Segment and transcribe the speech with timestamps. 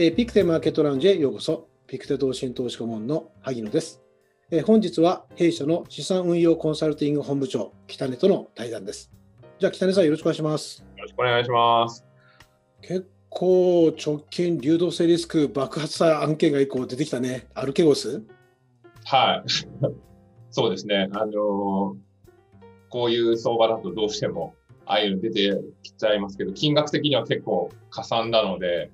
[0.00, 1.66] えーピクテマーケットラウンジへようこそ。
[1.88, 4.00] ピクテ投信投資顧問の萩野です。
[4.48, 9.10] えー本日は弊社の資産運用コンサルティング本部長、北根との対談です。
[9.58, 10.82] じゃあ、北根さんよろしくお願いします。
[10.96, 12.04] よろしくお願いします。
[12.80, 17.48] 結構直近流動性リスク爆発した案件が以降出てきたね。
[17.54, 18.22] アルケゴス？
[19.04, 19.50] はい。
[20.52, 21.08] そうですね。
[21.12, 21.96] あのー
[22.90, 24.54] こういう相場だとどうしても、
[24.86, 28.90] ああいうの出てきちゃいますけど、金額的には結構かさんだので、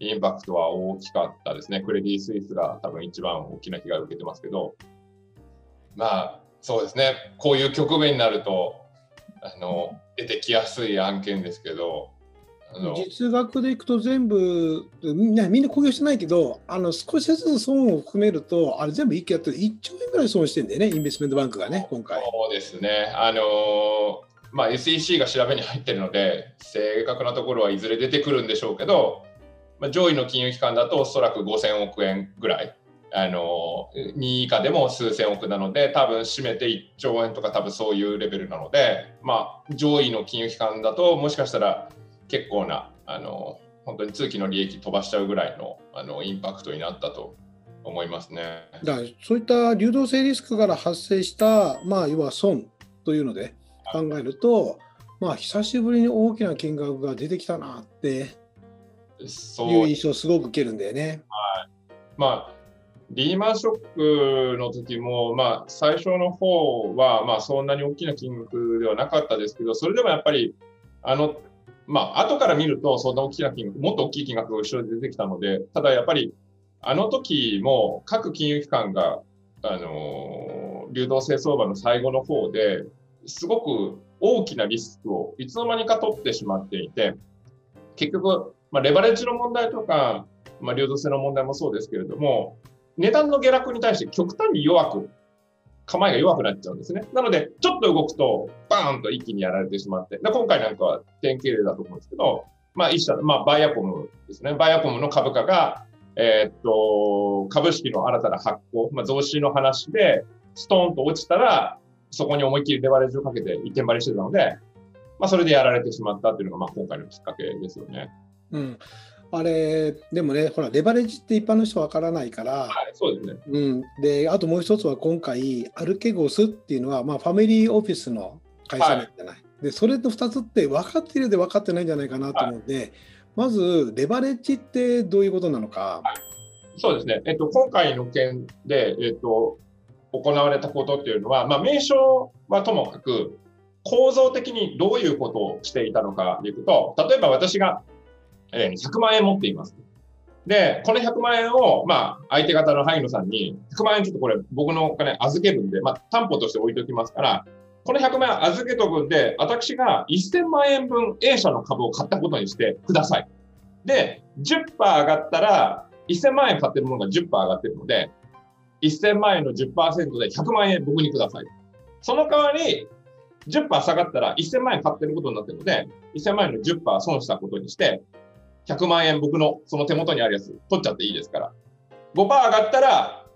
[0.00, 1.80] インパクトは大きかったですね。
[1.80, 4.74] クレディ・スイスが多分一番大きな被害を受けてますけど、
[5.96, 7.14] まあ、そうですね。
[7.38, 8.74] こういう局面になると、
[9.42, 12.10] あの、出てきやすい案件ですけど、
[12.96, 23.12] 実額でいくと全部みんなみんな公表してないけどあの少しずつ損を含めるとあれ全部一気やって1兆円ぐらい損してんだよねインベストメントバンクがね今回そうですね。
[23.14, 29.26] あのーまあ、SEC が調べに入ってるので、正確なところはいずれ出てくるんでしょうけど、
[29.80, 32.76] まあ、上位の金融機関だとおそらく5000億円ぐらい、
[33.12, 41.88] あの、2位以下でも数千億なので、多分締めて1兆円とか多分そういうレベルなので、まあ、上位の金融機関だともしかしたら
[42.28, 47.36] 結構な、あの本当に通期の利益飛ばしちゃうぐらいのあのインパクトになったと
[47.84, 48.62] 思いますね。
[48.82, 52.66] だそういった流動性リスクから発生した、まあ、要は損
[53.04, 53.54] というので
[53.92, 54.78] 考えると、
[55.20, 58.36] まあ、久しぶりに大きな金額が出てきたなって
[59.28, 61.22] そういう印象をすごく受けるんだよね。
[62.16, 62.54] まあ、
[63.10, 70.54] リーマンショックの時も、まあ、最初の方は、まあ、そんなに大きな金額ではなかったですけど、それでもやっぱり、
[71.02, 71.36] あの、
[71.86, 76.32] まあ、後から見ると、そんな大きな金額、もっと大きい金額が後ろで出てきたので、ただやっぱり、
[76.80, 79.20] あの時も各金融機関が、
[79.62, 82.84] あの流動性相場の最後の方で
[83.24, 87.14] すごく大きなリスクをいつの間にか取ってしまっていて、
[87.96, 90.26] 結局、まあ、レバレッジの問題とか、
[90.60, 92.58] まあ、流動性の問題もそうですけれども、
[92.96, 95.10] 値段の下落に対して極端に弱く、
[95.86, 97.02] 構えが弱くなっちゃうんですね。
[97.12, 104.54] なので、ちょっと動くと、バーンと一気にやられてしまって、で今回なんかは典型例だと思うんですけど、まあ、一社、まあ、バイアコムですね。
[104.54, 105.86] バイアコムの株価が、
[106.16, 110.24] えーっと、株式の新たな発行、まあ、増資の話で、
[110.56, 111.78] ストーンと落ちたら、
[112.10, 114.56] そこに思いっきりレバレッジをかけて一点張りしてたので、
[115.20, 118.10] まあ、それでやられてしまったっていうのが、まあ、今回のきっかけですよね。
[118.54, 118.78] うん、
[119.32, 123.40] あれでもねほらレバレッジって一般の人わからないから、はい、そうですね。
[123.48, 132.92] うん、であともう一つは今回アルケゴスっていうのは、まあ、ファミリーオフィスの会社なんじゃない、でそれと2つって分かっているで分かってないんじゃないかなと思うんで、
[133.36, 136.02] まずレバレッジってどういうことなのか、
[136.76, 137.22] そうですね。
[137.24, 139.58] えっと、今回の件で、えっと、
[140.12, 143.38] 行われたことっていうのは、まあ、名称はともかく、
[143.84, 147.82] 構造的にどういうことをしていたのかでいくと、例えば私が、
[148.54, 149.74] え100万円持っています。
[150.46, 157.44] で、この100万円を、まあ、相手方の萩野さんに、100万円ちょっとこれ僕のお金預けるんで、まあ、担保として置いておきますから、
[157.84, 163.28] この100万円預けとくんで、私が1000万円分 A 社の株を買ったことにしてください。
[163.84, 168.10] で、10%上がったら、1000万円買ってるものが10%上がってるので、
[168.82, 171.44] 1000万円の10%で100万円僕にください。
[172.02, 172.86] その代わり、
[173.48, 178.02] 10%下がったら1000万円買ってることになってるので、1000万円の10%損したことにして、
[178.66, 181.52] 100万円僕のその手元にあるやつ取っちゃっていいですから。
[182.14, 183.26] 5%上がったら、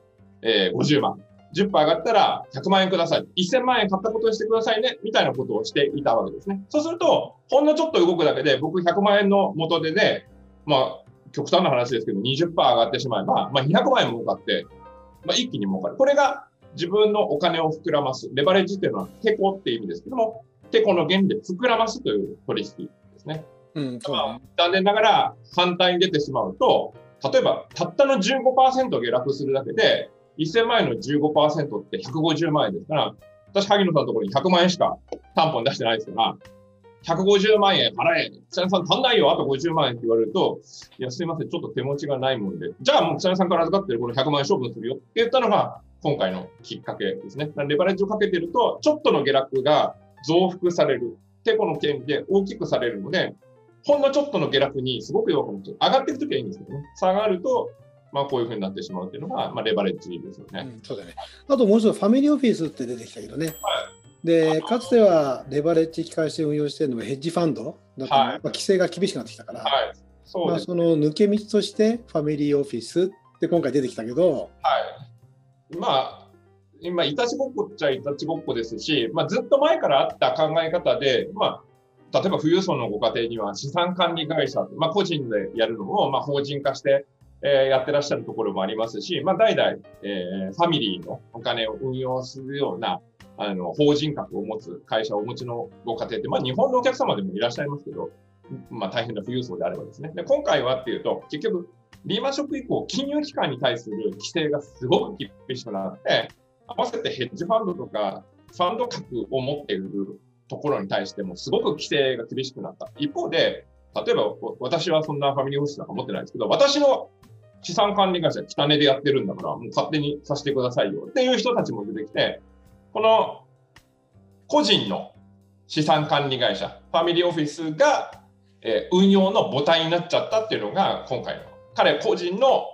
[0.42, 1.20] えー50万。
[1.54, 3.26] 10%上がったら100万円ください。
[3.36, 4.98] 1000万円買ったことにしてくださいね。
[5.02, 6.62] みたいなことをしていたわけですね。
[6.68, 10.26] そうすると、ほんのちょっと動くだけで、僕100万円の元手で、
[10.66, 14.66] まあ、極端な話ですけど、20%上がってしまえば、まあ、200万円儲かって、
[15.24, 15.96] まあ、一気に儲かる。
[15.96, 18.30] これが自分のお金を膨らます。
[18.34, 23.44] レバレッジっていうのは、テコっていう意味ですけども、テコの原理で膨らますという取引ですね。
[23.74, 26.94] うんそうだね残念ながら反対に出てしまうと、
[27.32, 33.14] 例えばたったの15%下落するだけで、1000万円の15%って150万円ですから、
[33.48, 34.96] 私、萩野さんのところに100万円しか
[35.34, 36.36] 担保に出してないですから、
[37.04, 40.60] 150万円払え、北根さん足んないよ、あと50万円って言われると、
[40.98, 44.94] いや、すいません、ちょっと手持ちがないもんで、じゃあもう北根さんから預かってるこの100万円処分するよ。
[44.96, 47.50] って言ったのが、今回のきっかけですね。
[47.66, 49.96] レバレッジをかけてると、ちょっとの下落が
[50.26, 51.18] 増幅される。
[51.48, 53.34] てこの件で大きくされるので、
[53.88, 55.76] ほんのちょっとの下落にすごく弱くなっちゃう。
[55.80, 56.84] 上がっていくときはいいんですけどね。
[56.94, 57.70] 下がると、
[58.12, 60.68] まあこういうふうになってしまうっていうのが、まあレバレッジですよね。
[60.74, 61.14] うんそうだね
[61.48, 63.52] あともう一つファミリーオフィスって出てきたけどね、は
[64.22, 69.92] でかつてはレバレッジ機関して運用しているのがヘッジファンドだと、はいやっぱ規制が厳しくなってきたから、はい。
[70.24, 70.58] そうまあ。
[70.58, 74.78] その抜け道としてファミリーオフィスって今回出てきたけど、は
[75.70, 75.76] い。
[75.78, 76.28] まあ、
[76.80, 81.62] 今、いたちごっこっちゃいたちごっこですし、まあずっと前からあった考え方で、まあ、
[82.12, 87.06] 例えば富裕層のご家庭には資産管理会社、まあ、個人でやるのを、まあ、法人化して、
[87.42, 93.00] えー、やってらっしゃるところもありますし、まあ、代々、えー、ファミリーのお金を運用するような
[93.36, 98.10] あの法人格を持つ会社をお持ちのご家庭って、まあ、日本のお客様でもいらっしゃいますけど、
[98.70, 100.10] まあ、大変な富裕層であればですね。
[100.14, 101.68] で今回はっていうと、結局、
[102.04, 106.28] リーマンショック以降、金融機関に対する規制がすごく厳しくなって、
[106.66, 112.90] 合わせてヘッジファンドとか、ファンド格を持っているところに対しても、すごく規制が厳しくなった。
[112.98, 117.10] 一方で、例えば私はそんなファミリーオフィスなんか持ってないですけど、私の
[117.62, 122.40] 資産管理会社、汚ねでやってるんだから、もう勝手にさせてくださいよっていう人たちも出てきて、
[122.92, 123.44] この
[124.46, 125.12] 個人の
[125.66, 128.12] 資産管理会社、ファミリーオフィスが、
[128.62, 131.42] え、運用の母体になっちゃったっていうのが今回の
[131.74, 132.64] 彼個人の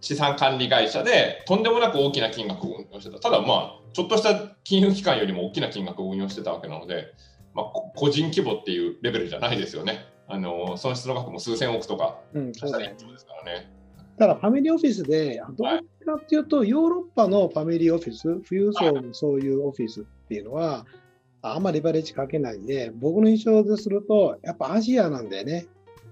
[0.00, 3.20] 資産管理会社でとんでもなく大きな金額を運用してた。
[3.20, 7.14] ただまあ、ちょっとした金融機関よりも大きな金額を運用してたわけなので、
[7.54, 10.06] まあ、個人規模っていうレベルじゃないですよね。
[10.28, 13.72] あの損失の額も数千億とか、うん、そうですからね。
[14.16, 20.86] ただファミリーオフィスで、どうかっていうと、はい、ヨーロッパのファミリーオフィス、富裕層のそういうオフィスっていうのは、
[21.42, 25.66] あんまりレバレッジかけないんで、僕の印象ですると、やっぱアジアなんだよね。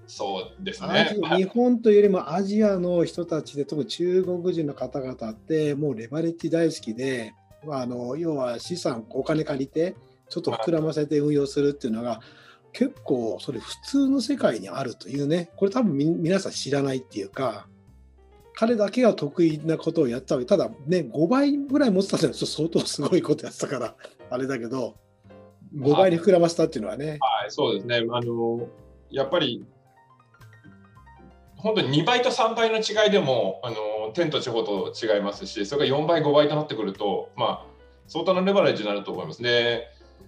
[0.07, 1.15] そうですね。
[1.37, 7.35] 日本というよりもアジアの人たちで、特に中国人の方々って、もうレバレッジ大好きで、
[7.65, 9.95] まああの要は資産、お金借りて、
[10.29, 12.21] ちょっと膨らませて運用するっていうのが、
[12.71, 17.67] 結構それ普通の世界にあるというね、これ多分皆さん知らないっていうか、
[18.55, 20.45] 彼だけが得意なことをやったわけ。
[20.45, 23.95] ただね、5倍ぐらい持ってたって相当すごいことやってたから、
[24.29, 24.95] あれだけど、
[25.75, 27.19] 5倍に膨らませたっていうのはね。
[27.21, 27.97] はい、そうですね。
[28.11, 28.67] あの
[29.09, 29.65] やっぱり
[31.61, 37.65] 本当に2倍と3倍の違いでもあの天と地方と違いますしそれが4倍5倍となってくると、まあ、
[38.07, 39.87] 相当なレバレッジになると思いますね。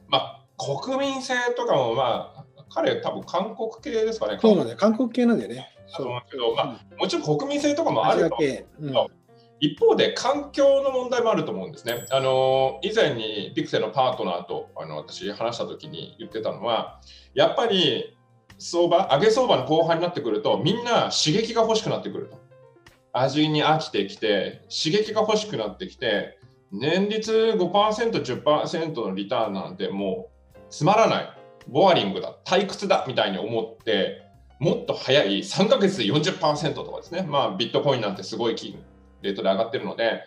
[0.09, 4.37] まあ、国民性とかも、まあ、彼多分韓国系ですかね。
[4.41, 5.67] そうなんだよ韓国系なんだよね。
[5.87, 8.37] そうけど、まあ、もちろん国民性とかもあると
[8.79, 8.93] うん、
[9.61, 12.05] 一方で環境の問題もあると思うんですね。
[12.09, 16.99] あの以前にピクセのパートナーとあの私話した時に言ってたのは
[17.33, 18.17] やっぱり
[18.63, 22.39] 相場、上げ相場の後半になってくると、みんな刺激が欲しくなってくると。
[23.11, 26.37] 味に飽きてきて、刺激が欲しくなってきて、
[26.71, 31.29] 年率5%、10%のリターンなんてもうつまらない、
[31.67, 33.03] ボアリングだ、退屈だ。
[33.07, 34.21] みたいに思って、
[34.59, 38.79] もっと早い3ヶ月で40%とかですね、まあ、ビットコインなんてすごい金
[39.23, 40.21] レートで上がってるので、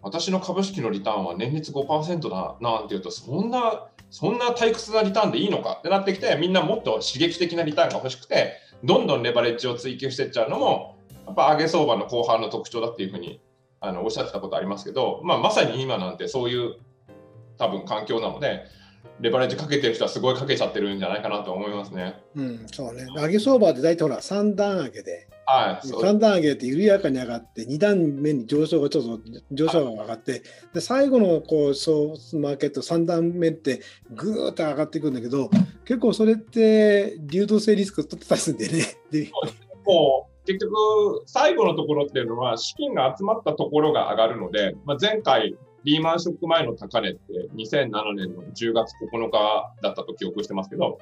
[0.00, 5.76] 私の株式のリターンは年率5%だなんていうと、そんなそんな退屈なリターンでいいのか？
[5.78, 10.96] ってなってきて、みんなもっと刺激的なリターンが欲しくて、どんどんレバレッジを追求していっちゃうのも、
[11.26, 13.40] やっぱ上げ相場の後半の特徴だっていうふうに
[13.80, 16.76] あのおっしゃってたことありますけど、まあ、まさに今なんてそういう
[17.56, 18.64] 多分環境なので、
[19.20, 22.20] レバレッジかけてる人はすごいかけちゃってるんじゃないかなと思いますね。
[22.34, 23.06] うん、そうね。
[23.14, 29.20] 上げ相場って大体ほら、三段上げで、はい、3段上げて緩やかに上がって2段目に上昇がちょっと
[29.50, 30.42] 上昇が上がって
[30.72, 33.80] で最後のこうソースマーケット3段目って
[34.14, 35.50] ぐーっと上がっていくんだけど
[35.84, 38.84] 結構それって流動性リスク取ってたりするんでね。
[39.10, 39.28] で
[39.84, 47.20] もう結局最後のところっていうのは資金が集まったところが上がるので、まあ、前回リーマンショック前の高値って
[47.56, 50.98] 2007年の10月9日だったと記憶してますけど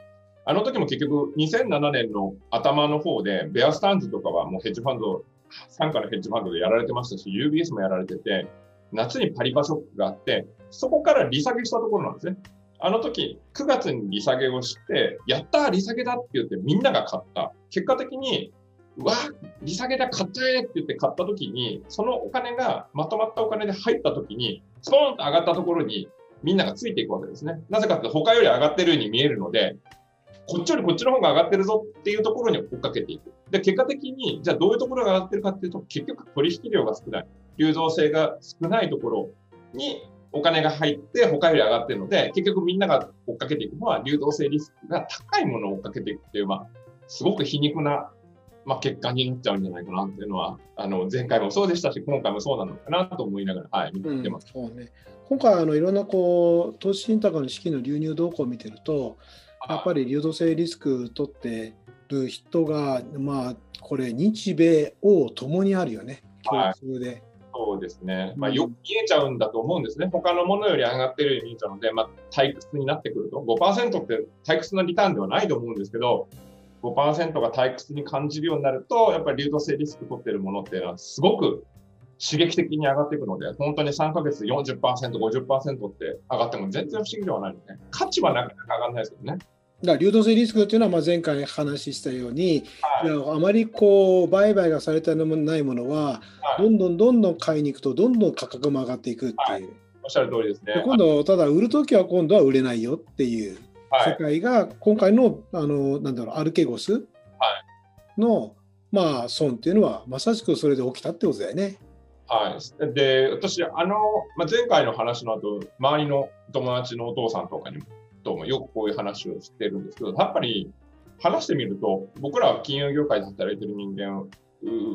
[0.48, 8.46] あの時も結局2007年の頭の方で、ベアスタンズとかはもうヘッジファンド、傘下のヘッジファンドでやられてましたし、UBS もやられてて、
[8.90, 12.38] 夏にパリバショックがあって、そこから利下げしたところなんですね。
[12.80, 17.52] あの時、9月に利下げをして、やったー利下げだって言ってみんなが買った。
[17.68, 18.50] 結果的に、
[18.96, 19.12] うわ
[19.60, 26.08] 利下げだ、買っちゃえって言って買った時に、そのお金がまとまったお金で入った時に、スポーンと上がったところに
[26.42, 27.60] みんながついていくわけですね。
[27.68, 29.76] なぜかって他より上がってるように見えるので、
[30.48, 33.32] こっちよりこっちの方が上がってるぞっていうところに追っかけていく。
[33.50, 37.26] で、結果的に、じゃあどういうところが上がってるかっていうと、結局取引量が少ない。
[37.58, 39.30] 流動性が少ないところ
[39.74, 46.66] にお金が入って他より上がってるので、結局みんなが追っかけていくのは流動性リスクが高いものを追っかけていくっていう、まあ、
[47.08, 48.10] すごく皮肉な、
[48.64, 54.46] まあ、結果になっちゃうんじゃないかなっていうのは、あの前回もそうでしたし、今回もそうなのかなと思いながら、はい、見てます。
[54.54, 54.92] うん、そうね、
[55.28, 59.16] 今回あの、いろんなこう投資信託の資金の流入動向を見てると、
[59.68, 61.74] やっぱり流動性リスク取って
[62.08, 67.08] る人が、まあ、これ、日米欧ともにあるよね、共通で。
[67.08, 67.22] はい
[67.58, 76.28] そうですね、まあ、よく見えちゃうんだと思うんですね、他のものより上がってるように見えちゃうので、まあ、退屈になってくると、5%って退屈なリターンではないと思うんですけど、
[76.82, 81.64] 5%が退屈に感じるようになると、やっぱり流動性リスク取ってるものっていうのは、すごく
[82.18, 89.38] 刺激的に上がっていくので、本当に3ヶ月40%、50%って上がっても全然不思議ではないので、価値はなかなか上がらないですけどね。
[89.84, 99.50] だ流動性リスクっていうのはまあ前回話したように、はい、あまりこう売買がされてないものは、はい、どんどんどんどん買いに行くとどんどん価格も上がっていくっていう。
[99.50, 99.64] はい、
[100.02, 100.82] おっしゃる通りですね。
[100.84, 103.58] 今度ただ売るときは今度は売れないよっていう
[104.04, 107.04] 世界が今回のあのなんだろうアルケゴス
[108.16, 108.56] の、
[108.90, 111.76] まあ損っていうのはまさしくそれで起きたってことだよね。
[112.28, 113.96] はい、で私あの、
[114.36, 117.84] まあ、前回の話の後周りの友達のお父さんとかにも
[118.22, 120.70] ともよくこういう話をしてるんですけどやっぱり
[121.20, 124.28] 話してみると僕らは金融業界で働いてる人間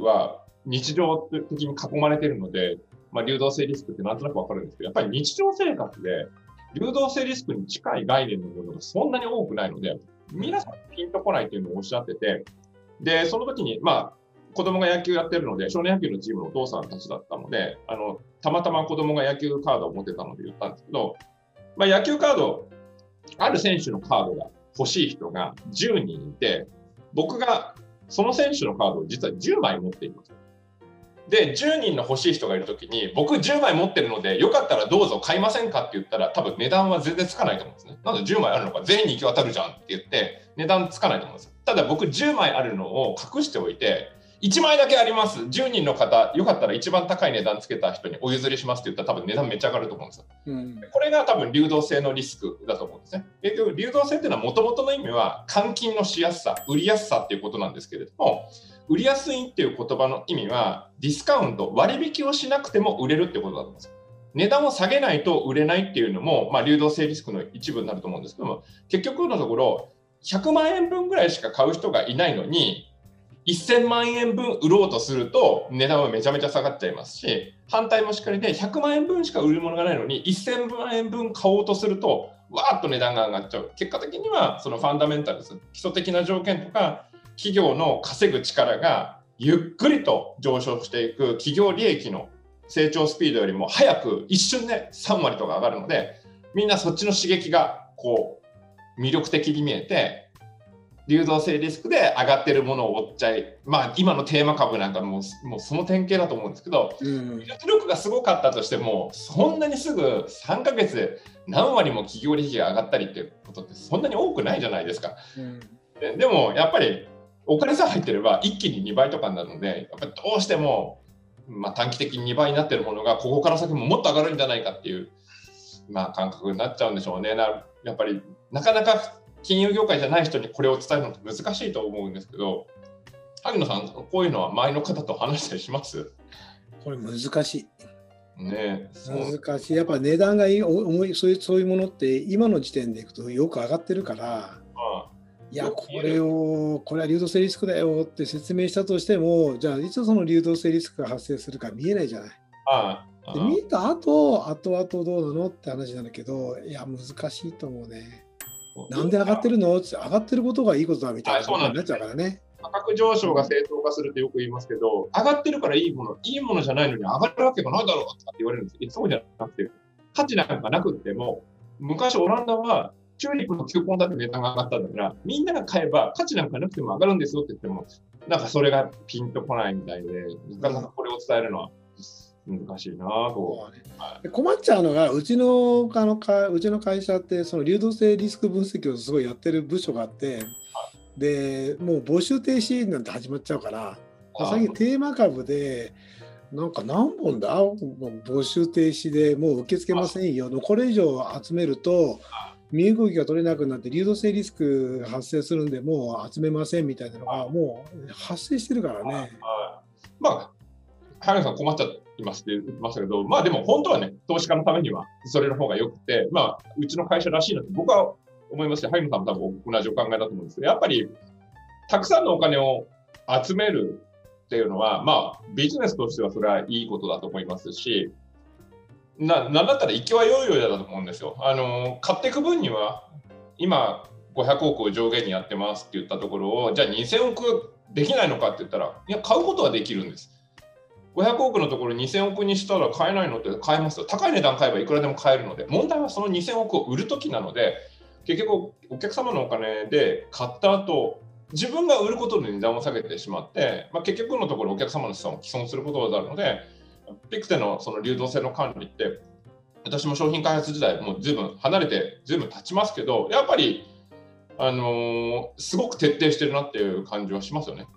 [0.05, 2.77] は日常的に囲まれてるので、
[3.11, 6.27] まあ、流動性リスクってなんとなくわかるんですけどやっぱり日常生活で
[6.75, 9.97] 流動性リスクに近い概念のものがそんなに多くないので
[10.31, 12.45] 皆さんピンとこないっていうのをおっしゃってて
[13.01, 14.22] でその時にまあ
[14.53, 21.15] 子供が野球やってるので、少年野球のチームのお父さんたちだったので、あのたまたま子供が野球カードを持ってたので言ったんですけど、
[21.75, 22.69] まあ、野球カード、
[23.38, 26.67] ある選手のカードが欲しい人が10人いて、
[27.13, 27.75] 僕が
[28.10, 30.31] その選手のカードを実は10枚持っています。
[31.29, 37.98] で、10人の欲しい人がいるときに、僕10枚持ってるので、よかったらどうぞ買いませんかって言ったら、多分値段は全然つかないと思うんですね。
[38.03, 41.53] なんで10枚あるのか全員に行き渡るじゃんって言って、値段つかないと思うんです。
[41.65, 44.10] ただ僕10枚あるのを隠しておいて、
[44.43, 45.39] 1枚だけあります。
[45.39, 50.25] 10人の方、よかったら一番高い値段つけた人にお譲りしますって言ったら多分値段めっちゃ上がると思うんですよ。
[50.47, 53.25] うん、これが多分流動性のリスクだと思うんですね。
[53.41, 58.50] 結局、流動性っていうのはもともとの意味は換金のしやすさ、売りやすさっていうことなんですけれども、
[58.89, 63.93] 売りやすいっていう言葉の意味はディスカウント、割引をしなくても売れるってことだと思うんですよ。
[64.33, 69.93] 値段を下げないと売れないっていうのも、まあ、流動性リスクの一部になると思うんですけども、結局のところ、
[70.25, 72.92] 100万円分ぐらいしか買う人がいないのに、
[73.47, 83.71] 1000万円分売ろうとすると値段はめちゃめちゃ下がっちゃいますし反対もしっかりで100万円分しか売るものがないのに1000万円分買おうとするとわーっと値段が上がっちゃう。
[83.75, 92.29] 結果的にはそのファンダメンタルズ基礎的な条件とか企業の稼ぐ力がゆっくりと上昇していく企業利益の
[92.67, 96.21] 成長スピードよりも早く一瞬で3割とか上がるので
[96.53, 98.39] みんなそっちの刺激がこ
[98.97, 100.22] う魅力的に見えて
[101.07, 111.17] 流動性リスクで上がってるものを追っちゃい、まあ、今のテーマ株なんかももうその典型だと思うんですけど、うん、技術力がすごかったとしても、そんなにすぐ3ヶ月で
[111.48, 115.15] 何割も企業利益が上がったりっていうことってそんなに多くないじゃないですか。
[115.38, 115.60] うん、
[116.00, 117.07] ででもやっぱり
[117.45, 121.01] お金さえ入ってれば一気に2倍とかになるので、やっぱりどうしても、
[121.48, 125.10] まあ、短期的に2倍になってるものがここから先ももっと上がるんじゃないかっていう、
[125.89, 127.36] まあ、感覚になっちゃうんでしょうね。
[127.36, 132.67] なやっぱりなかなか金融業界じゃない人にこれを伝えるのって難しいと思うんですけど、
[133.43, 136.12] 萩野さん、こういうのは周りの方と話したりします？
[136.83, 137.67] これ難しい。
[138.43, 139.75] ね、難しい。
[139.75, 145.09] やっぱ値段が重いそういうそういうものって今の時点でいくとよく上がってるから、ああ
[145.51, 152.29] いや、これを、これは流動性リスクだよって説明したとしても、じゃあいつその流動性リスクが発生するか見えないじゃない。
[152.71, 158.25] ああで見た後、後々どうなのって話なんだけど、いや、難しいと思うね。
[158.89, 159.77] なんで上がってるの？
[159.77, 162.41] って上がってることがいいことだみたいなことになっちゃうからね。
[162.61, 169.69] 価格上昇が正当化するってよく言いますけど、上がってるからいいもの、いいものじゃないのに上がるわけがないだろうって言われるんですけど、そうじゃなくて、
[170.15, 171.43] 価値なんかなくっても、
[171.79, 177.85] 昔オランダはチューリップの球根だって値段が上がったんだから、みんなが買えば価値なんかなくても上がるんですよって言っても、
[178.29, 180.27] なんかそれがピンとこないみたいで、
[180.61, 181.69] なかなかこれを伝えるのは
[182.45, 183.71] 難しいなと、
[184.23, 190.43] ね、困っちゃうのがうちのあのかうちの会社ってその流動性リスク分析をすごいやってる部署があって、
[191.17, 193.97] でもう募集停止なんて始まっちゃうから
[194.50, 195.93] 最近テーマ株で
[196.51, 197.63] なんか何本だ？
[197.63, 200.51] 募集停止でもう受け付けませんよ。
[200.62, 202.19] これ以上集めると
[202.71, 209.31] 身動きが取れなくなって流動性リスク発生するんでもう集めませんみたいなのがもう発生してるからね。
[210.19, 210.51] まあ
[211.19, 211.85] 早野さん困っちゃ
[212.17, 218.13] いますってましたけど、まあでも本当はね、投資家のためにはそれの方が良くて、まあ、うちの会社らしいなって僕は
[218.51, 221.10] 思いますし、ハイムさんも多分同じお考えだと思うんですけど、やっぱり
[221.89, 222.88] たくさんのお金を
[223.43, 224.01] 集める
[224.46, 228.12] っていうのは、まあ、ビジネスとしてはそれはいいことだと思いますし、
[229.17, 231.36] ななんだったら行きはよいよいだと思うんですよ。
[231.39, 233.10] あの買っていく分には、
[233.58, 234.03] 今、
[234.36, 240.32] 500億を上限にやってますって言ったところを、じゃあ2000億できないのかって言ったら、いや、買うことはできるんです。
[241.15, 244.05] 500億のところ2000億にしたら買えないのって買えますよ。
[244.05, 247.77] 高い値段買えばいくらでも買えるので、問題はその2000億を売るときなので、
[248.25, 256.62] 結局お客様のお金で買った後、自分が売ることで値段を下げてしまって、まあ、結局のところお客様の資産を毀損することになるので、
[257.29, 259.20] ピクテのその流動性の管理って、
[259.86, 263.86] 私も商品開発時代、もうずいぶん離れて、ずいぶん経ちますけど、やっぱり
[264.58, 267.88] あのー、すごく徹底してるなっていう感じはしますよね。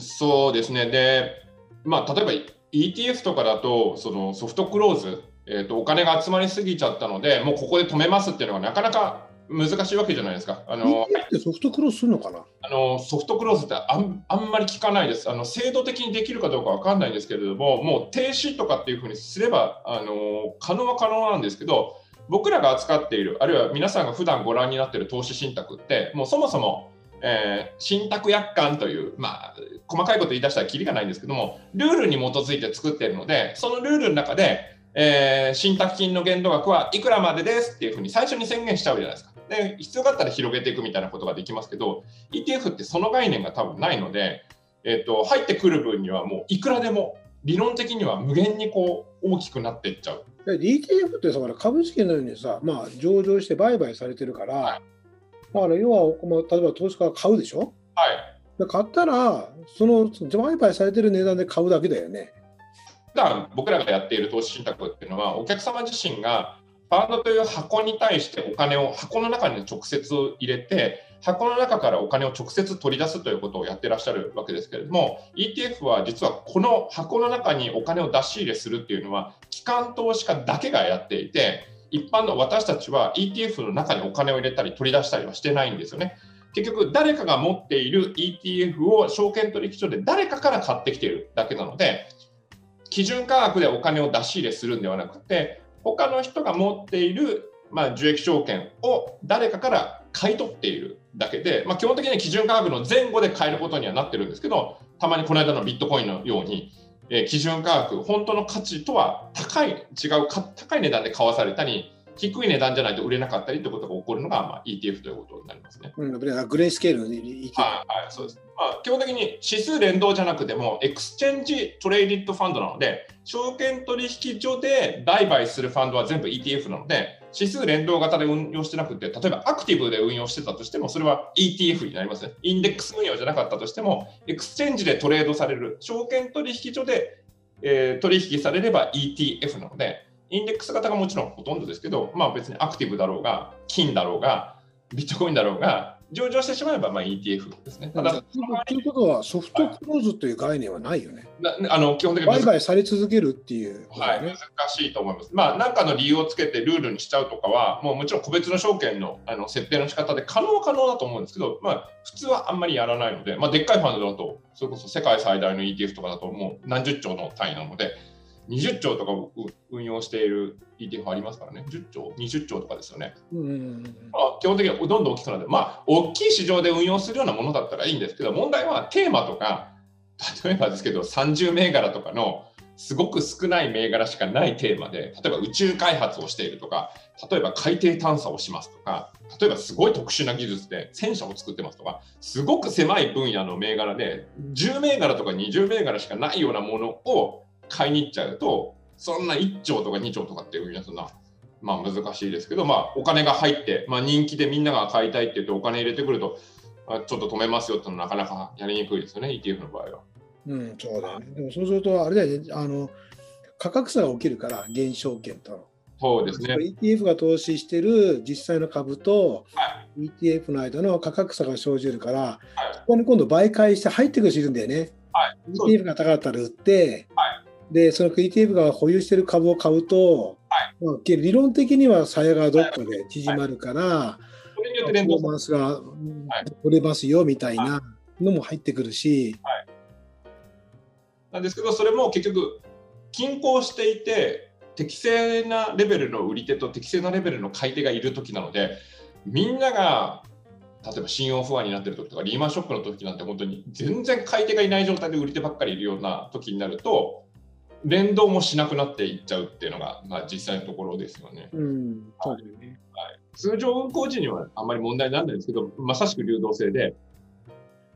[0.00, 0.86] そうですね。
[0.86, 1.45] で、
[1.86, 2.32] まあ、例えば
[2.72, 10.64] ETF とかだと、そのソフトクローズ、えーと、お金が集まりすぎちゃったので、もうここで止めますっていうのがなかなか難しいわけじゃないですか。
[10.66, 12.44] あのってソフトクローズするのかな？
[12.62, 15.30] あのソフトクローズってあんあんまり聞かないです。
[15.30, 21.94] あの制度的にできるかどうかわかんないんですけれども、もう停止とかっていうふうにすればあの可能は可能なんですけど、
[22.28, 26.90] 僕らが扱っている、あるいは皆さんが普段ご覧になっている投資信託って、もうそもそも、
[27.28, 29.56] えー、信託約款という、まあ、
[29.88, 39.32] 細かいこと言い出したらきりがないんですけども、ルールに基づいて作っているので、そのルールの中で、えー、信託金の限度額はいくらまでですっていうふうに最初に宣言しちゃうじゃないですか。
[39.48, 44.42] で必要があったら広げていくみたいなことができますけど、ETF ってその概念が多分ないので、
[44.84, 50.24] えーと、入ってくる分にはもういくらでも理論的には無限にこう大きくなっていっちゃう。
[50.46, 54.80] ETF ってさ株式のようにさ、まあ、上場して売買されてるから、はい、
[55.54, 60.10] だから要は、まあ、例えば投資家が買うでしょ、はい、買ったらその
[60.42, 62.32] 売買されてる値段で買うだけだよね。
[63.12, 66.58] 普段僕らがやっている投資信託っていうのはお客様自身が
[66.90, 70.06] ファンドという箱に対してお金を箱の中に直接
[70.38, 86.16] 入れて箱の中からお金を直接取り出すということをやってらっしゃるわけですけれども ETF は実はこの箱の中にお金を出し入れするっていうのは機関投資家だけがやっていて一般の私たちは ETF の中にお金を入れたり取り出したりはしてないんですよね。
[86.54, 92.08] 結局誰かが持っている ETF を証券取引所で誰かから買ってきているだけなので
[92.88, 106.72] 基準価格でお金を出し入れするんではなくて他の人が持っている、まあ、受益証券を誰かから買い取っているだけで、まあ、基本的には基準価格の前後で買えることにはなってるんですけどたまにこの間のビットコインのように、
[107.10, 115.92] えー、基準価格本当の価値とは高い違う高い値段で買わされたり低い値段じゃないと売れなかったりということが起こるのが、まあ、ETF ということになりますね。
[115.96, 117.60] うん、グレースケールの ETF。
[117.60, 118.40] はい、そうです。
[118.56, 132.32] まあ、基本的に指数連動じゃなくても、 exchange traded fund なので、証券取引所で売買するファンドは全部 ETF なので、指数連動型で運用してなくて、例えばアクティブで運用してたとしても、それは ETF になりますね。
[132.42, 137.22] インデックス運用じゃなかったとしても、 exchange でトレードされる、証券取引所で、
[137.62, 144.56] えー、取引されれば ETF なので、インデックス型がもちろんほとんどですけど、まあ、別にアクティブだろうが、金だろうが、
[144.94, 147.90] ビットコインだろうが、上場してしまえばまあ ETF ですね。
[147.92, 151.26] ただということは、ソフトクローズという概念はないよね。
[151.42, 154.36] はい、あの基本的に売買され続けるっていう、ね、はい、難
[154.68, 155.30] しいと思います。
[155.32, 167.96] まあ、何かの理由をつけてルールにしちゃうとかは、もうもちろん個別の証券のあの設定の仕方で可能は可能だと思うんですけど、まあ、普通はあんまりやらないので、まあ、でっかいファンドだと、それこそ世界最大の ETF とかだと、もう何十兆の単位なので、
[168.48, 169.12] 20兆とか
[169.70, 173.14] 運用している ETF ありますからね、10兆、20兆とかですよね。
[173.32, 173.82] うん
[174.12, 179.72] まあ、基本的にはどんどん大きくなって、まあ、大きい市場で運用するようなものだったらいいんですけど、問題はテーマとか、
[180.44, 186.90] 例えばですけど、30銘柄とかのすごく少ない銘柄しかないテーマで、例えば宇宙開発をしているとか、
[187.30, 201.08] 例えば海底探査をしますとか、例えばすごい特殊な技術で戦車を作ってますとか、すごく狭い分野の銘柄で、10銘柄とか20銘柄しかないようなものを買いに行っちゃうと、そんな1兆とか2兆とかっていうやつな、
[201.60, 206.38] まあ難しいですけど、まあお金が入って、まあ人気でみんなが買いたいって言ってお金入れてくると、
[206.86, 210.00] あちょっと止めますよってのはなかなかやりにくいですよね、ETF の場合は。
[210.46, 211.26] うん、そうだね。
[211.34, 212.90] でもそうすると、あれだよね、あの
[213.58, 215.68] 価格差が起きるから、減少権と。
[215.98, 216.56] そうですね。
[216.56, 222.40] ETF が投資してる実際の株と、はい、ETF の間の価格差が生じるから、は
[222.74, 224.92] い、そこに今度売買して入ってくる人いるんだよね。
[225.12, 227.15] はい、ETF が高かったら売って、はい、
[227.70, 235.80] で、その ETF が保有している株を買うと、はい、まあ、理論的には鞘がどっかで縮まるから、はい、それによって連動パフォーマンスが
[236.62, 237.82] 取れますよみたいな
[238.20, 239.36] のも入ってくるし。
[239.42, 239.66] はい、
[241.32, 242.60] なんですけど、それも結局、
[243.12, 248.76] 均衡していて、適正なレベルの売り手と適正なレベルの買い手がいるときなので、
[249.24, 250.22] みんなが
[250.86, 257.25] 例えば信用不安になってる時とかリーマンショックの時なんて本当に全然買い手がいない状態で売り手ばっかりいるような時になると
[257.84, 261.50] 連動もしなくなっていっちゃうっていうのが、まあ、実際のところですよね。
[261.52, 266.94] うんそうですねはい、通常運行時にはあんまり問題にならないんですけど、まさしく流動性で、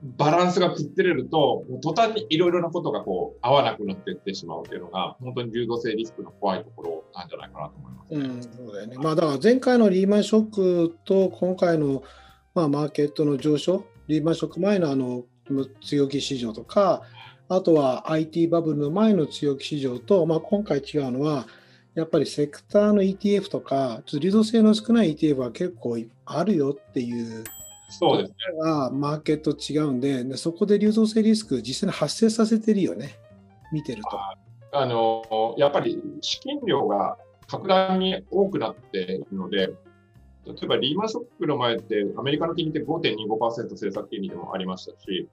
[0.03, 8.97] バランスが崩れると、途端にいろいろなことがこう合わなくなっていってしまうというのが、本当に流動性リスクの怖いところなんじゃないかなと思います、ね、うん、そうだよね。
[8.97, 12.03] まあ、だから前回のリーマンショックと今回の、
[12.55, 15.25] まあ、マーケットの上昇、リーマンショック前のあの
[15.83, 17.03] 強気市場とか、
[17.51, 21.47] あとは IT バブルの前の強気市場と、まあ、今回違うのは、
[21.95, 27.43] やっぱりセクターの ETF とか、流動性の少ない ETF は結構あるよっていう
[27.89, 28.37] そうですね。
[28.61, 33.19] がマーケット違うんでで、そこで流動性リスク実際に発生させてるよね、
[33.73, 34.11] 見てると。
[34.73, 39.71] あのやっぱり資金量が格段に多くなっているので、
[40.47, 45.29] 例えばリーマンショックの前ってアメリカの金利って5.25%政策金利でもありましたし、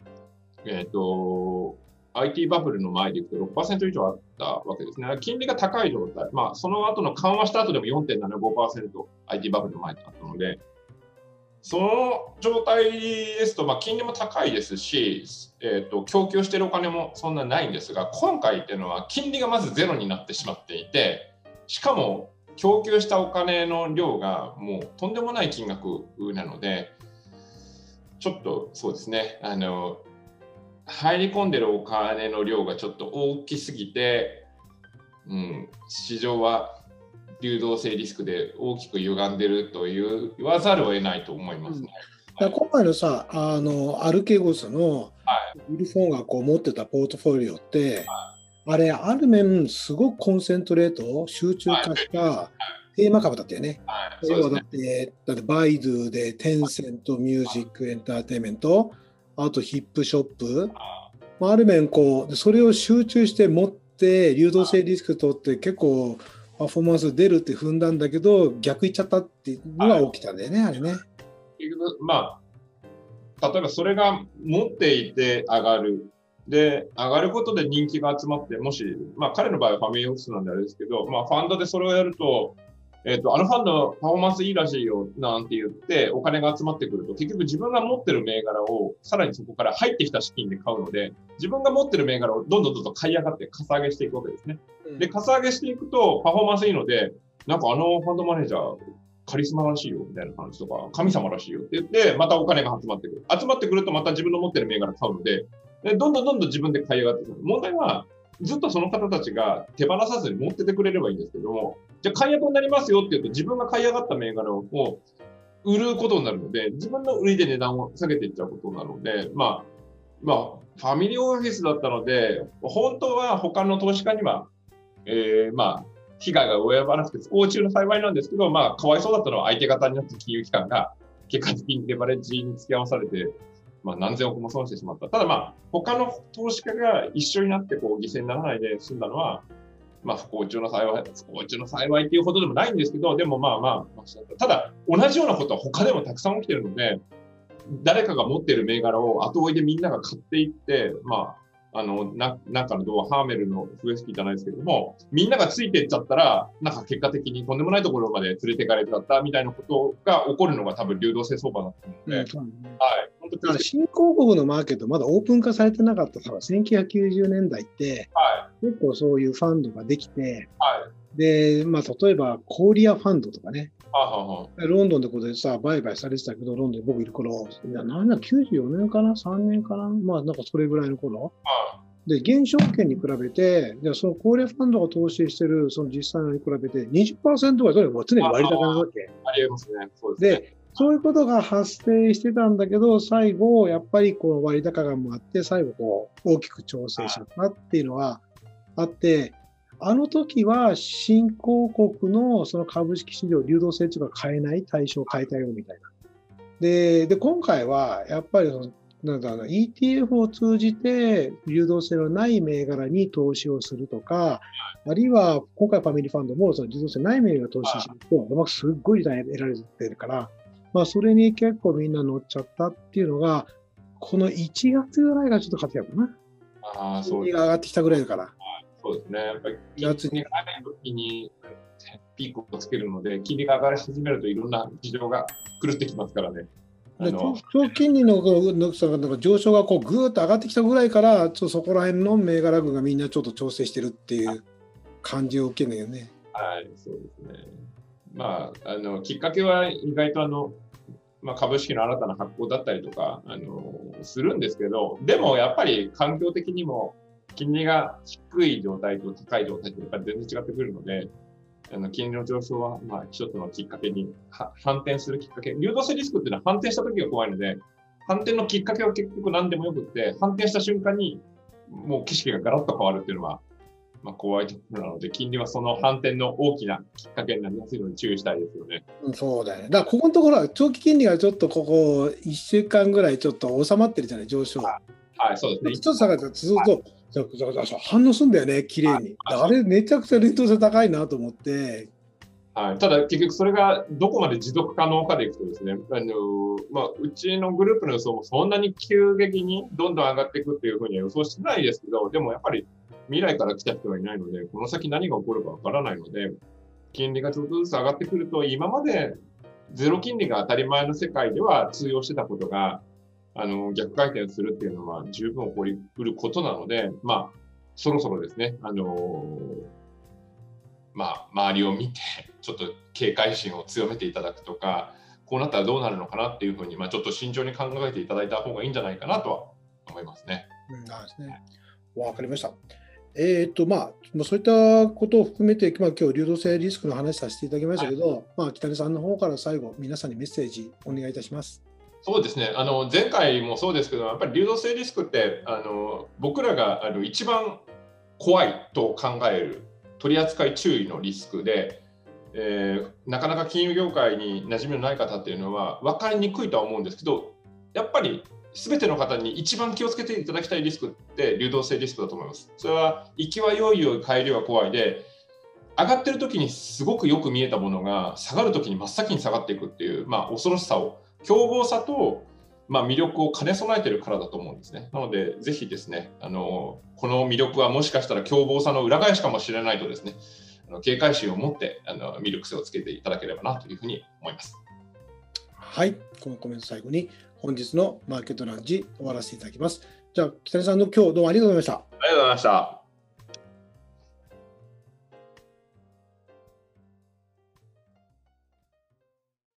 [0.65, 1.77] えっ、ー、と、
[2.19, 5.08] IT バブルの前でいくと6%以上あったわけですね。
[5.19, 10.60] 金利が高い状態、まあ、その後の緩和した後でも4.75% IT バブルの前だったので、
[11.62, 15.25] その状態ですと、まあ、金利も高いですし、
[15.60, 21.34] えーと、供給しているお金もそんなないんですが、今回っていうのは金利がまずゼロになってしまっていて、
[21.67, 26.89] しかも供給したお金の量がもうとんでもない金額なので、
[28.19, 29.97] ちょっとそうですね、あの
[30.88, 34.47] 入り込んでるお金の量がちょっと大きすぎて、
[35.28, 36.82] うん、市場は
[37.41, 41.89] 流動性リスクで大きく歪んでるという言わざるを得ないと思いますね。
[42.41, 45.12] うん、今回のさあのアルケゴスの
[45.69, 48.08] ウィルフォンがこう持ってたポートフォリオって、はい、
[48.67, 52.50] あれある面すごくコンセントレート集中化した
[52.95, 53.82] テーマ株だったよね。
[53.86, 58.91] はい、要はだってだってバイドゥでテンセントミュージックエンターテインメント
[59.38, 60.71] あとビップショップ、
[61.39, 66.17] ある面こうそれを集中して持って流動性リスク取って結構
[66.58, 70.95] パフォーマンス出るって踏んだんだけど、逆いっちゃったっていうのが起きたんだよね、あれね。
[72.02, 72.39] ま
[73.41, 76.08] あ、例えばそれが持っていて上がる。
[76.47, 78.86] で、上がることで人気が集まって、もし、
[79.17, 82.56] まあ彼の場合はファミリーオフィスなんであれですけど、まあファンドでそれをやると、
[83.05, 94.60] えっ、ー、と、あのファンドパフォーマンスいいらしいよ、なんて言って、お金が集まってくると、結局自分が持ってる銘柄を、さらにそこから入ってきた資金で買うので、自分が持ってる銘柄をどんどんどんどん買い上がって、かさ上げしていくわけですね。
[94.99, 97.13] で、かさ上げしていくと、パフォーマンスいいので、
[97.45, 98.77] なんかあのファンドマネージャー、
[99.25, 103.25] カリスマらしいよ、みたいな話とか、神様らしいよって言って、またお金が集まってくる。
[103.39, 105.45] 集まってくると、また自分の持ってる銘柄買うので、
[105.83, 107.38] でどんどんどんどん自分で買い上がってくる。
[107.43, 108.05] 問題は、
[108.41, 115.00] ずっとその方たちが手放さずに持っててくれればいいんですけども、じゃあ買い上げになりますよって言うと、自分が買い上がった銘柄をも
[115.63, 119.63] う売ることになるので、自分の売りで値段を下げていっちゃうことなので、まあ、
[120.21, 124.47] まあ、ファミリーオフィスだったので、本当は他の投資家には、
[125.06, 125.86] えー、まあ、
[126.19, 130.93] 被害が及ばなくて不幸中の幸いなんですけど、まあ、かわいそうだったのは相手方になって金融機関が
[131.28, 133.28] 結果的にレバレッジに付き合わされて、
[133.88, 135.08] まあ、何千億も損してしまった。
[135.08, 139.43] ただまあ、他の投資家が一緒になってこう犠牲にならないで済んだのは、
[140.04, 147.00] まあ、不幸中の幸い、不幸中の幸いっていうほどでもないんですけど、でもまあまあ、ただ、同じようなことは他でもたくさん起きてるので、
[147.84, 162.47] 誰かが持ってる銘柄を後追いでみんなが買っていって、まあ、あの、な、なんかの動画、ハーメルのフエスキーじゃないですけども、みんながついていっちゃったら、なんか結果的にとんでもないところまで連れていかれちゃったみたいなことが起こるのが多分流動性相場だと思うので、うん、はい。
[163.19, 173.71] 本当に新興国のマーケットまだオープン化されてなかったから1990年代って、はい、結構そういうファンドができて、はい、で、まあ、例えばコーリアファンドとかね、
[174.57, 179.89] ロンドンでこれさ、売買されてたけど、ロンドンで僕いる頃、いや、なんだ、94年かな ?3 年かな？
[179.89, 181.33] まあ、なんかそれぐらいの頃。
[182.05, 189.10] で、現証券に比べて、じゃその高齢ファンドが投資してる、その実際のに比べて20%ぐらい、とにかく常に割高なわけ。
[189.25, 189.89] ありえますね。
[189.95, 190.47] そうですね。
[190.47, 198.21] で、そういうことが発生してたんだけど、最後、やっぱりこの割高感もあって、最後こう、大きく調整しちゃったっていうのは
[198.77, 199.33] あって、
[199.79, 205.89] あの時は新興国のその株式市場流動性というか変えない対象を変えたよみたいな。
[206.59, 208.71] で、で今回はやっぱりその
[209.03, 214.41] なんだろう ETF を通じて流動性のない銘柄に投資をするとか、
[214.87, 220.29] あるいは今回ファミリーファンドもその流動性ない銘柄を投資すると、すっごい時代得られてるから、
[220.73, 223.45] まあ、それに結構みんな乗っちゃったっていうのが、
[223.99, 226.15] この1月ぐらいがちょっと勝てたかな。
[226.75, 228.33] ああ、そう上がってきたぐらいだから。
[228.88, 229.19] そうですね。
[229.19, 231.32] やっぱり金利が上がるときに
[232.15, 235.28] ピークをつけるので、金利が上がり始めるといろんな事情が
[235.62, 236.47] 狂ってきますからね。
[237.00, 244.43] 長金利のの上昇がこうぐーっと上がってきたぐらいから、ちょっとそこら辺の銘柄群がみんなちょっと調整してるっていう
[245.02, 246.10] 感じを受けるよね。
[246.32, 247.45] はい、そうですね。
[248.15, 250.54] まあ、あのきっかけは意外とあの、
[251.21, 256.95] まあ、株式の新たな発行だったりとかあのするんですけど、でもやっぱり環境的にも
[257.38, 261.08] 金利が低い状態と高い状態ってやっぱり全然違ってくるので、
[261.71, 265.56] あの金利の上昇はまあ一つのきっかけに反転するきっかけ。
[265.60, 267.58] 流動性リスクっていうのは反転した時が怖いので、
[268.08, 271.21] 反転のきっかけは結局何でもよくって、反転した瞬間に
[271.69, 273.39] もう景色がガラッと変わるっていうのは、
[274.04, 278.84] まあ、怖いところなので、金利はその反転の大きなきっかけになりやすいので注意したいですよね。
[279.04, 279.69] うん、そうだよね。
[279.69, 284.62] だからここのところは長期金利がちょっとここ1週間ぐらいちょっと収まってるじゃない、上昇。
[284.62, 284.80] は
[285.34, 285.78] い、そうですね。
[285.78, 286.84] ちょっと下がって続くと、はい、
[287.79, 289.15] 反応するんだよね、綺麗に。
[289.25, 291.89] あれ、めちゃくちゃ連動性高いなと思って、
[292.57, 302.65] はい、ただ結局それがどこまで持続可能かでいくとですね、あのまあ、うちのグループの予想もそんなに急激にどんどん上がっていくっていうふうには予想してないですけど、でもやっぱり
[303.09, 306.31] 未来から来た人はいないので、この先何が起こるかわからないので、
[306.93, 309.13] 金利がちょっとずつ上がってくると、今まで
[309.73, 312.81] ゼロ金利が当たり前の世界では通用してたことが、
[313.39, 317.39] あの逆回転するっていうのは十分起こりうることなので、まあ、
[317.76, 319.38] そろそろですね、あの
[320.95, 322.02] まあ、周りを見て、
[322.41, 324.95] ちょっと警戒心を強めていただくとか、
[325.26, 329.43] こうなったらどうなるのかなっていうふうに、まあ、ちょっと慎重に考えていただいた方がいいんじゃないかなとは
[329.91, 330.47] 思いますね。
[330.71, 331.39] うん、ですね。
[331.95, 332.52] わかりました。
[333.13, 333.91] えーとまあ、
[334.23, 341.66] そういったことを含めて、まあ、今日流動性リスクの話させていただきましたけど、はい、まあ、北根さんの方から最後、皆さんにメッセージお願いいたします。
[342.07, 347.59] そうですねあの前回もそうですけど、やっぱり流動性リスクってあの僕らがあの一番
[348.17, 349.63] 怖いと考える
[349.99, 351.83] 取り扱い注意のリスクで、
[352.33, 357.33] えー、なかなか金融業界に馴染みのない方っていうのは分かりにくいとは思うんですけど
[357.73, 362.49] やっぱり全ての方に一番気をつけていただきたいリスクって流動性リスクだと思います。
[362.55, 365.05] それは行きは良いよ帰りは怖いで
[365.77, 372.27] 上がってる時にすごくよく見えたものが下がる時に真っ先に下がっていくっていう、まあ、恐ろしさを凶暴さと
[372.69, 374.89] まあ、魅力を兼ね備えているからだと思うんですね。
[374.91, 380.15] なので、ぜひですね、あのこの魅力はもしかしたら凶暴さの裏返しかもしれないとですね、
[380.67, 384.56] あの警戒心を持ってあの魅力性をつけていただければなというふうに思います。
[385.56, 389.82] はい、このコメント最後に本日のマーケットランジ終わらせていただきます。
[390.13, 391.99] じゃあ、北根さんの今日どうもありがとうございました。
[391.99, 392.76] ありがとうございました。